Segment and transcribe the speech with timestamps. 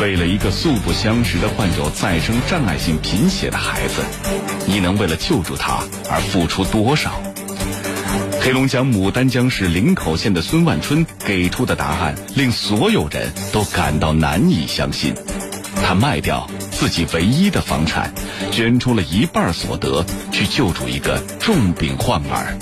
[0.00, 4.04] 为了一个素不相识的患有再生障碍性贫血的孩子，
[4.64, 7.20] 你能为了救助他而付出多少？
[8.40, 15.14] 黑龙江牡丹江市林口县的孙万春给出的答案令所有人都感到难以相信。
[15.84, 18.14] 他卖掉自己唯一的房产，
[18.52, 22.56] 捐出了一半所得去救助一个重病患儿。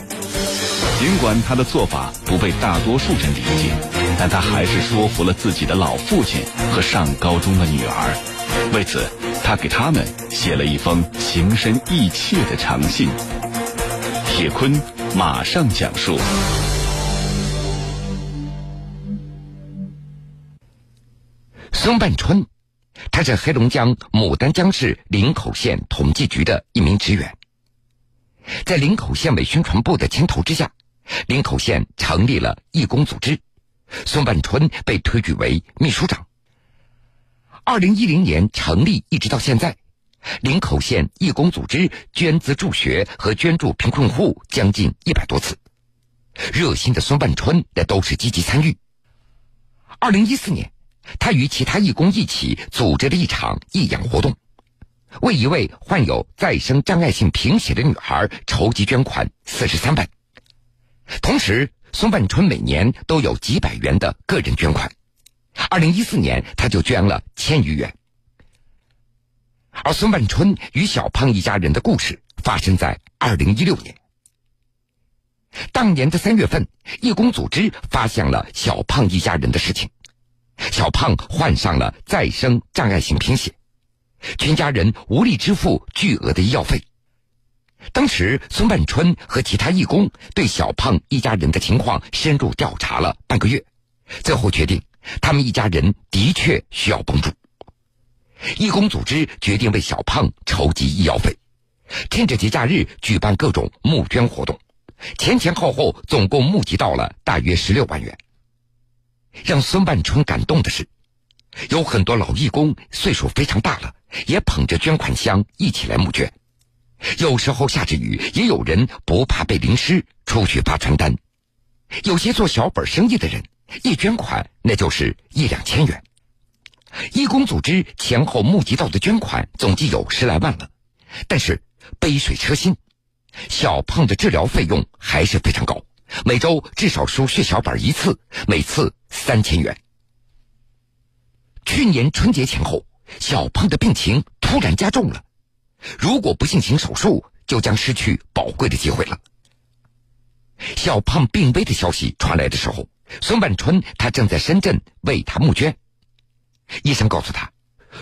[0.99, 3.75] 尽管他的做法不被大多数人理解，
[4.19, 6.41] 但他还是说服了自己的老父亲
[6.73, 8.71] 和上高中的女儿。
[8.73, 9.07] 为此，
[9.45, 13.09] 他给他们写了一封情深意切的长信。
[14.27, 14.73] 铁坤
[15.15, 16.19] 马上讲述。
[21.73, 22.45] 孙半春，
[23.11, 27.37] 他是黑龙江牡丹江市林口县统计局的一名职员，
[28.65, 30.71] 在林口县委宣传部的牵头之下。
[31.29, 33.39] 林口县成立了义工组织，
[34.05, 36.27] 孙万春被推举为秘书长。
[37.65, 39.77] 二零一零年成立一直到现在，
[40.41, 45.57] 林口县义工组织捐资助学和捐助贫困户将近一百多次，
[46.53, 48.77] 热心的孙万春也都是积极参与。
[49.99, 50.71] 二零一四年，
[51.19, 54.37] 他与其他义工一起组织了一场义养活动，
[55.23, 60.09] 为一位患有再生障碍性贫血的女孩筹集捐款四十三万。
[61.23, 64.93] 同时，孙万春每年都有几百元的个人捐款。
[65.71, 67.97] 二零一四年，他就捐了千余元。
[69.71, 73.97] 而孙万春与小胖一家人的故事发生在二零一六年。
[75.73, 76.69] 当年的三月份，
[77.01, 79.89] 义工组织发现了小胖一家人的事情。
[80.59, 83.55] 小胖患上了再生障碍性贫血，
[84.37, 86.79] 全家人无力支付巨额的医药费。
[87.93, 93.65] 当时，孙万春和其他义工对小胖一家人的情况深入调查了半个月，
[94.23, 94.83] 最后决定
[95.21, 97.31] 他们一家人的确需要帮助。
[98.59, 101.37] 义工组织决定为小胖筹集医药费，
[102.11, 104.59] 趁着节假日举办各种募捐活动，
[105.17, 108.17] 前前后后总共募集到了大约十六万元。
[109.45, 110.87] 让孙万春感动的是，
[111.71, 113.95] 有很多老义工岁数非常大了，
[114.27, 116.31] 也捧着捐款箱一起来募捐。
[117.19, 121.15] 有时候下着雨，也有人不怕被淋湿出去发传单。
[122.05, 123.43] 有些做小本生意的人，
[123.83, 126.03] 一捐款那就是一两千元。
[127.13, 130.71] 义工组织前后募集到的捐款总计有十来万了，
[131.29, 131.63] 但是
[132.01, 132.75] 杯水车薪，
[133.49, 135.85] 小胖的治疗费用还是非常高，
[136.25, 138.19] 每周至少输血小板一次，
[138.49, 139.77] 每次三千元。
[141.67, 142.87] 去年春节前后，
[143.21, 145.23] 小胖的病情突然加重了。
[145.99, 149.19] 如果不进行手术，就将失去宝贵的机会了。
[150.59, 152.89] 小胖病危的消息传来的时候，
[153.21, 155.77] 孙万春他正在深圳为他募捐。
[156.83, 157.53] 医生告诉他，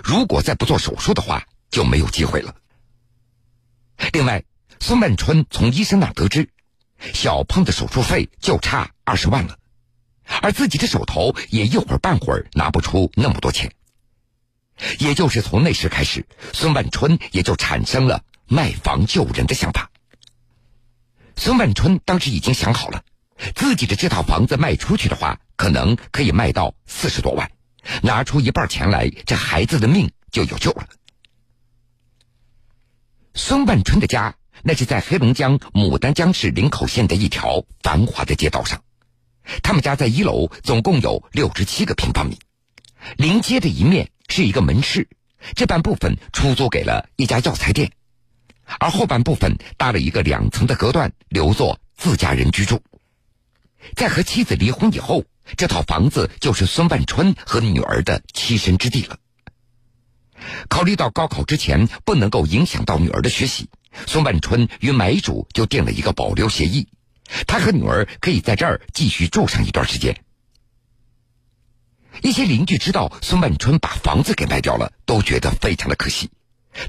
[0.03, 2.55] 如果再不做手术的话，就没有机会了。
[4.13, 4.45] 另外，
[4.81, 6.49] 孙万春从医生那得知，
[7.13, 9.59] 小胖的手术费就差二十万了，
[10.43, 13.73] 而自己的手头也一会儿半会儿拿不出那么多钱。
[14.99, 19.91] 也就是从那时开始，孙万春也就产生了卖房救人的想法。
[21.37, 23.03] 孙万春当时已经想好了，
[23.55, 27.51] 自己的这套房子卖出去的话，可能可以卖到四十多万，
[28.03, 30.87] 拿出一半钱来，这孩子的命就有救了。
[33.35, 38.83] 孙万春的家那是在黑龙江牡丹江市林口县的一条繁华的街道上，
[39.63, 42.39] 他们家在一楼，总共有六十七个平方米，
[43.17, 44.09] 临街的一面。
[44.37, 45.09] 是一个门市，
[45.55, 47.93] 这半部分出租给了一家药材店，
[48.81, 52.83] 而后半部分搭了一个两层的隔断，留作自家人居住。
[53.95, 55.23] 在和妻子离婚以后，
[55.57, 59.19] 这套房子就是孙万春和女儿的栖身之地了。
[60.69, 63.69] 考虑到高考之前不能够影响到女儿的学习，
[64.09, 66.89] 孙万春与买主就订了一个保留协议，
[67.47, 70.24] 他和女儿可以在这儿继续住上一段时间。
[72.23, 76.31] 一些邻居知道孙万春把房子给卖掉了，都觉得非常的可惜。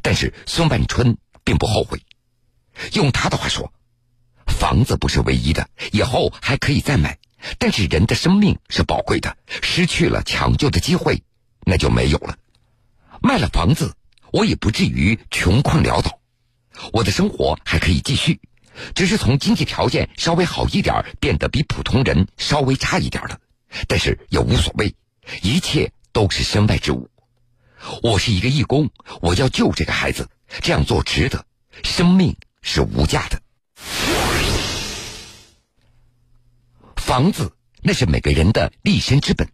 [0.01, 2.00] 但是孙万春并不后悔。
[2.94, 3.71] 用他的话说
[4.47, 7.17] ：“房子不是唯一的，以后还可以再买。
[7.59, 11.23] 但是人的生命是宝贵的，失去了抢救的机会，
[11.65, 12.38] 那就没有了。
[13.21, 13.94] 卖了房子，
[14.31, 16.19] 我也不至于穷困潦倒，
[16.91, 18.39] 我的生活还可以继续，
[18.95, 23.39] 只是从经济条件稍微好一点，变得比普通人稍微差一点了。
[23.88, 24.95] 但是也无所谓。”
[25.42, 27.10] 一切都是身外之物。
[28.01, 28.89] 我是一个义工，
[29.22, 30.30] 我要救这个孩子，
[30.62, 31.45] 这样做值得。
[31.83, 33.42] 生命是无价的。
[36.95, 39.48] 房子那是每个人的立身之本。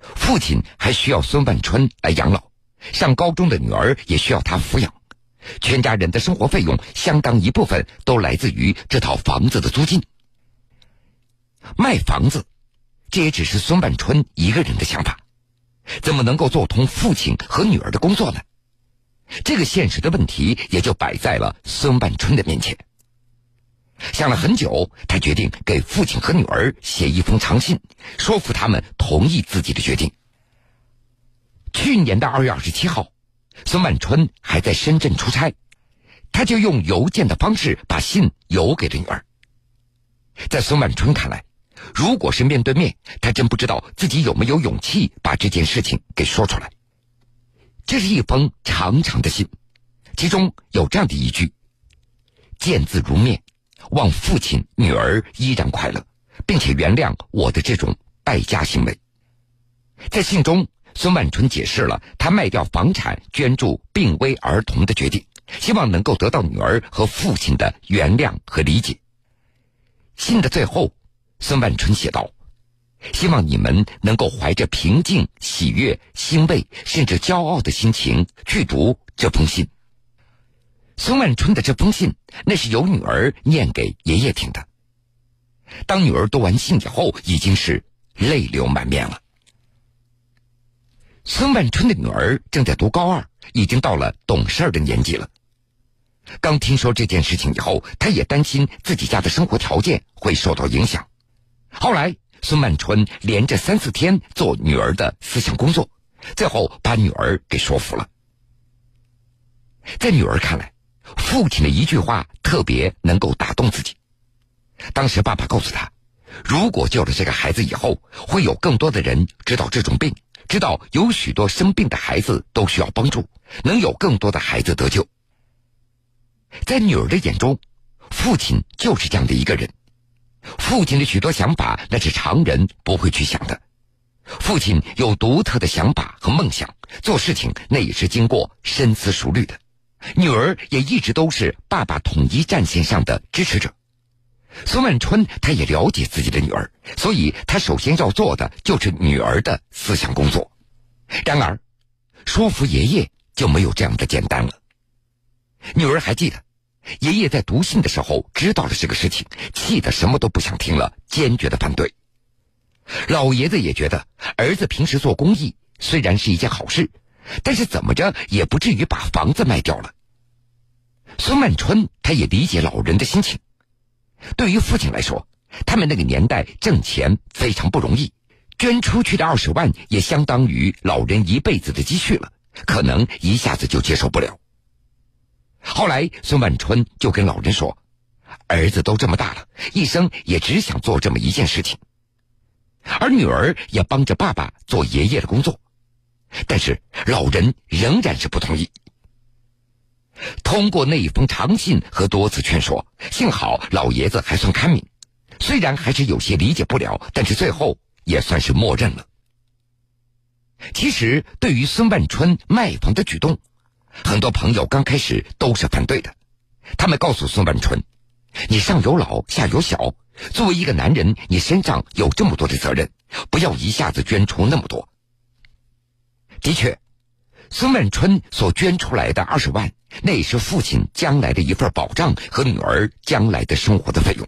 [0.00, 2.50] 父亲还需要孙万春来养老，
[2.92, 4.94] 上高中的女儿也需要他抚养，
[5.60, 10.02] 全家人的生活费用相当一部分都来自于这套房子的租金。
[11.76, 12.46] 卖房子，
[13.10, 15.18] 这也只是孙万春一个人的想法，
[16.02, 18.40] 怎么能够做通父亲和女儿的工作呢？
[19.44, 22.76] 这个现实的问题也就摆在了孙万春的面前。
[24.12, 27.80] 想了很久，他决定给父亲和女儿写一封长信，
[28.18, 30.12] 说服他们同意自己的决定。
[31.72, 33.08] 去年的二月二十七号，
[33.66, 35.52] 孙万春还在深圳出差，
[36.32, 39.24] 他就用邮件的方式把信邮给了女儿。
[40.48, 41.44] 在孙万春看来，
[41.94, 46.70] 如果是面对面，他真不知道自己有没有勇气把这件事情给说出来。
[47.86, 49.48] 这是一封长长的信，
[50.16, 51.52] 其中有这样的一句
[52.58, 53.42] ：“见字如面。”
[53.90, 56.04] 望父亲、女儿依然快乐，
[56.46, 58.96] 并且原谅我的这种败家行为。
[60.10, 65.24] 在信中，孙万春解释了他卖掉房产捐助病危儿童的决定，
[65.58, 69.00] 希望能够得到女儿和父亲的原谅和理解。
[70.14, 70.92] 信的最后，
[71.40, 72.30] 孙万春写道
[73.12, 79.68] ：“希望你们能够怀着平静、喜悦、欣慰，甚至骄傲的心情去读这封信。”
[80.96, 82.14] 孙万春的这封信，
[82.44, 84.68] 那是由女儿念给爷爷听的。
[85.86, 87.82] 当女儿读完信以后，已经是
[88.16, 89.22] 泪流满面了。
[91.24, 95.30] 孙万春的女儿正在读高二，已经到了懂事的年纪了。
[96.40, 101.06] 刚听说这件事情以后，她也担心自己家的生活条件会受到影响。
[101.70, 105.88] 后来，孙万春连着三四天做女儿的思想工作，
[106.36, 108.08] 最后把女儿给说服了。
[109.98, 110.72] 在女儿看来，
[111.16, 113.94] 父亲的一句话特别能够打动自己。
[114.92, 115.90] 当时爸爸告诉他，
[116.44, 120.14] 如果救了这个孩子以后，会有更多的人知道这种病，
[120.48, 123.28] 知道有许多生病的孩子都需要帮助，
[123.64, 125.06] 能有更多的孩子得救。
[126.66, 127.58] 在女儿的眼中，
[128.10, 129.70] 父亲就是这样的一个人。
[130.58, 133.60] 父亲的许多想法那是常人不会去想的。
[134.24, 139.58] 父亲有独特的想法和梦想，做事情那也是经过深思熟虑的。
[140.14, 143.74] 女儿也一直都是爸爸统一战线上的支持者。
[144.66, 150.50] 孙万春他也了解自己的女儿，所以他首先要做的就是女儿的思想工作。
[151.24, 151.58] 然而，
[152.24, 154.52] 说服爷爷就没有这样的简单了。
[155.74, 156.42] 女儿还记得，
[157.00, 161.94] 爷爷在读信的时候知道了这个事情，气得什么都不想听了，坚决的反对。
[163.08, 164.06] 老爷子也觉得
[164.36, 166.90] 儿子平时做公益虽然是一件好事。
[167.44, 169.92] 但是怎么着也不至于把房子卖掉了。
[171.18, 173.38] 孙万春他也理解老人的心情，
[174.36, 175.28] 对于父亲来说，
[175.64, 178.12] 他们那个年代挣钱非常不容易，
[178.58, 182.32] 捐出去的二十万也相当于老人一辈子的积蓄了，
[182.66, 184.39] 可能一下子就接受不了。
[185.62, 187.76] 后来孙万春就跟老人说
[188.48, 191.78] ：“儿子都这么大了，一生也只想做这么一件事情。”
[192.98, 195.60] 而女儿也帮着爸爸做爷爷的工作。
[196.46, 198.70] 但是老人仍然是不同意。
[200.44, 204.86] 通过那一封长信和多次劝说，幸好老爷子还算开明，
[205.40, 209.06] 虽然还是有些理解不了，但是最后也算是默认了。
[210.74, 213.38] 其实，对于孙万春卖房的举动，
[213.90, 216.14] 很多朋友刚开始都是反对的。
[216.78, 217.82] 他们告诉孙万春
[218.48, 219.94] ：“你上有老，下有小，
[220.32, 222.90] 作为一个男人，你身上有这么多的责任，
[223.30, 224.88] 不要一下子捐出那么多。”
[226.40, 226.78] 的确，
[227.50, 234.26] 孙万春所捐出来的二十万，那也是父亲将来的一份保障和女儿将来的生活的费用。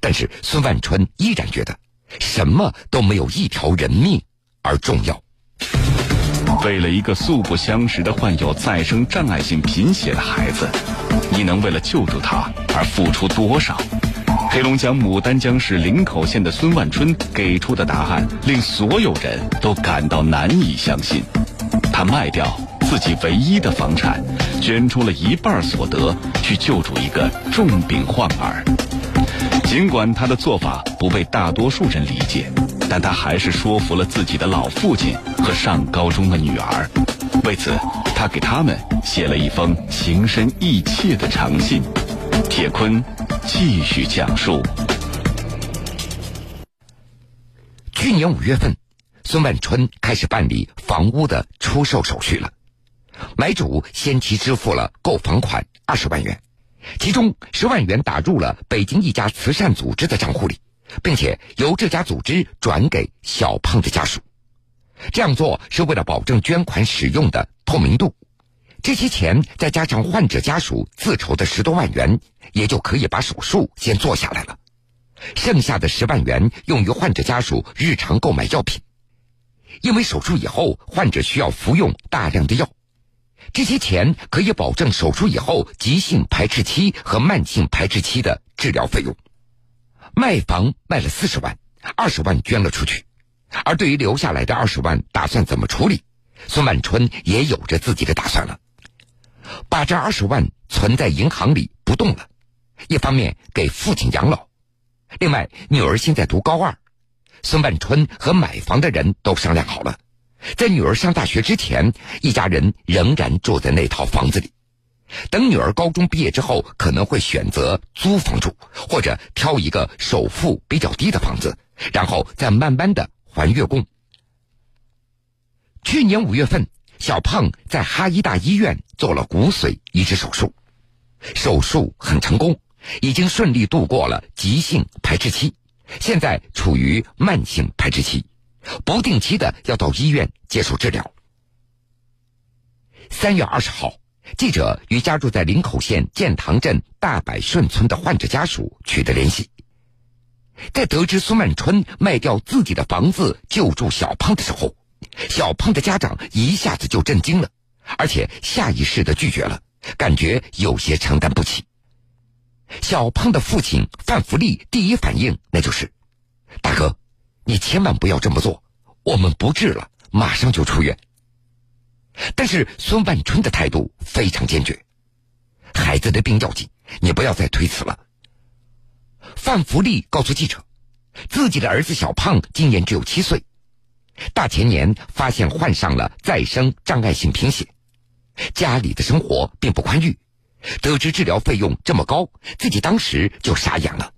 [0.00, 1.78] 但是孙万春依然觉得，
[2.20, 4.22] 什么都没有一条人命
[4.62, 5.22] 而重要。
[6.64, 10.68] 为了一个素不相识的患有再生障碍性贫血的孩子，
[11.30, 13.76] 你能为了救助他而付出多少？
[14.50, 21.22] 黑龙江牡丹江市林口县的孙万春给出的答案令所有人都感到难以相信。
[21.92, 24.22] 他卖掉自己唯一的房产，
[24.60, 28.64] 捐出了一半所得去救助一个重病患儿。
[29.64, 32.50] 尽管他的做法不被大多数人理解，
[32.88, 36.90] 但他还是说服了自己的老父亲和上高中的女儿。
[37.44, 37.76] 为此，
[38.14, 41.82] 他给他们写了一封情深意切的长信。
[42.48, 43.02] 铁坤。
[43.48, 44.60] 继续讲述。
[47.92, 48.76] 去年五月份，
[49.22, 52.52] 孙万春开始办理房屋的出售手续了。
[53.36, 56.36] 买主先期支付了购房款二十万元，
[56.98, 60.58] 其中十万元打入了北京一家慈善组织的账户里，
[61.02, 64.20] 并且由这家组织转给小胖的家属。
[65.12, 68.14] 这样做是为了保证捐款使用的透明度。
[68.82, 72.20] 这些钱再加上患者家属自筹的十多万元，
[72.52, 74.58] 也就可以把手术先做下来了。
[75.34, 78.82] 剩下的十万元用于患者家属日常购买药品，
[79.80, 82.70] 因为手术以后患者需要服用大量的药，
[83.52, 89.16] 这些钱可以保证手术以后急性排斥期和慢性排斥期的治疗费用。
[90.18, 91.58] 卖房卖了四十万，
[91.94, 93.04] 二十万捐了出去，
[93.66, 96.00] 而对于留下来的二十万，打算怎么处理？
[96.48, 98.58] 孙万春也有着自己的打算了。
[99.68, 102.30] 把这二十万存在银行里不动了，
[102.88, 104.48] 一方面给父亲养老，
[105.18, 106.78] 另外女儿现在读高二，
[107.42, 109.98] 孙万春和买房的人都商量好了，
[110.56, 111.92] 在女儿上大学之前，
[112.22, 114.50] 一家人仍然住在那套房子里。
[115.30, 121.56] 等女儿高中毕业之后，可能会选择租房住，或者挑一个首付比较低的房子，
[121.92, 123.86] 然后再慢慢的还月供。
[125.82, 126.66] 去年五月份。
[126.98, 130.54] 小胖在哈医大医院做了骨髓移植手术，
[131.34, 132.58] 手术很成功，
[133.02, 135.52] 已经顺利度过了急性排斥期，
[136.00, 138.24] 现在处于慢性排斥期，
[138.86, 141.12] 不定期的要到医院接受治疗。
[143.10, 143.92] 三月二十号，
[144.36, 149.50] 记者与家住在林口县建塘镇大柏顺村的患者家属取得联系，
[150.72, 154.74] 在得知孙万春卖掉自己的房子救助小胖的时候。
[155.28, 157.48] 小胖的家长一下子就震惊了，
[157.98, 159.60] 而且下意识的拒绝了，
[159.96, 161.64] 感觉有些承担不起。
[162.82, 165.92] 小胖的父亲范福利第一反应那就是
[166.62, 166.98] ：“大哥，
[167.44, 168.64] 你千万不要这么做，
[169.04, 170.98] 我们不治了，马上就出院。”
[172.34, 174.84] 但是孙万春的态度非常坚决
[175.74, 176.68] ：“孩子的病要紧，
[177.00, 177.98] 你不要再推辞了。”
[179.36, 180.64] 范福利告诉记者，
[181.28, 183.42] 自己的儿子小胖今年只有七岁。
[184.32, 187.68] 大前年发现患上了再生障碍性贫血，
[188.54, 190.18] 家里的生活并不宽裕，
[190.80, 194.14] 得知治疗费用这么高，自己当时就傻眼了。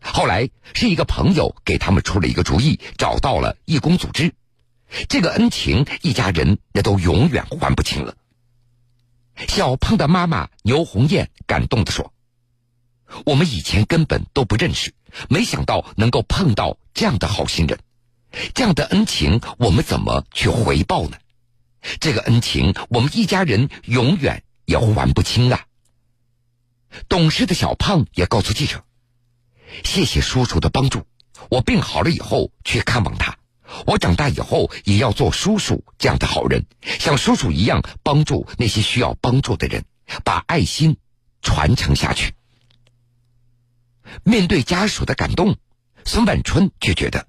[0.00, 4.34] 后来是一个朋友给他们出了一个主意，找到了义工组织，
[5.08, 8.16] 这个恩情一家人那都永远还不清了。
[9.46, 12.12] 小胖的妈妈牛红艳感动的说
[13.24, 14.92] ：“我们以前根本都不认识，
[15.28, 17.78] 没想到能够碰到这样的好心人。”
[18.52, 21.16] 这样的恩情，我们怎么去回报呢？
[21.98, 25.64] 这个恩情，我们一家人永远也还不清啊！
[27.08, 28.84] 懂事的小胖也告诉记者
[29.82, 31.06] ：“谢谢叔叔的帮助，
[31.48, 33.37] 我病好了以后去看望他。
[33.88, 39.82] 我长大以后也要做叔叔这样的好人，像叔叔一样帮助那些需要帮助的人，
[40.24, 40.98] 把爱心
[41.40, 42.34] 传承下去。”
[44.24, 45.56] 面对家属的感动，
[46.04, 47.26] 孙万春却觉得。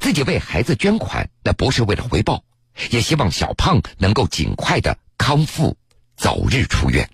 [0.00, 2.44] 自己为孩子捐款，那不是为了回报，
[2.88, 5.76] 也希望小胖能够尽快的康复，
[6.16, 7.10] 早日出院。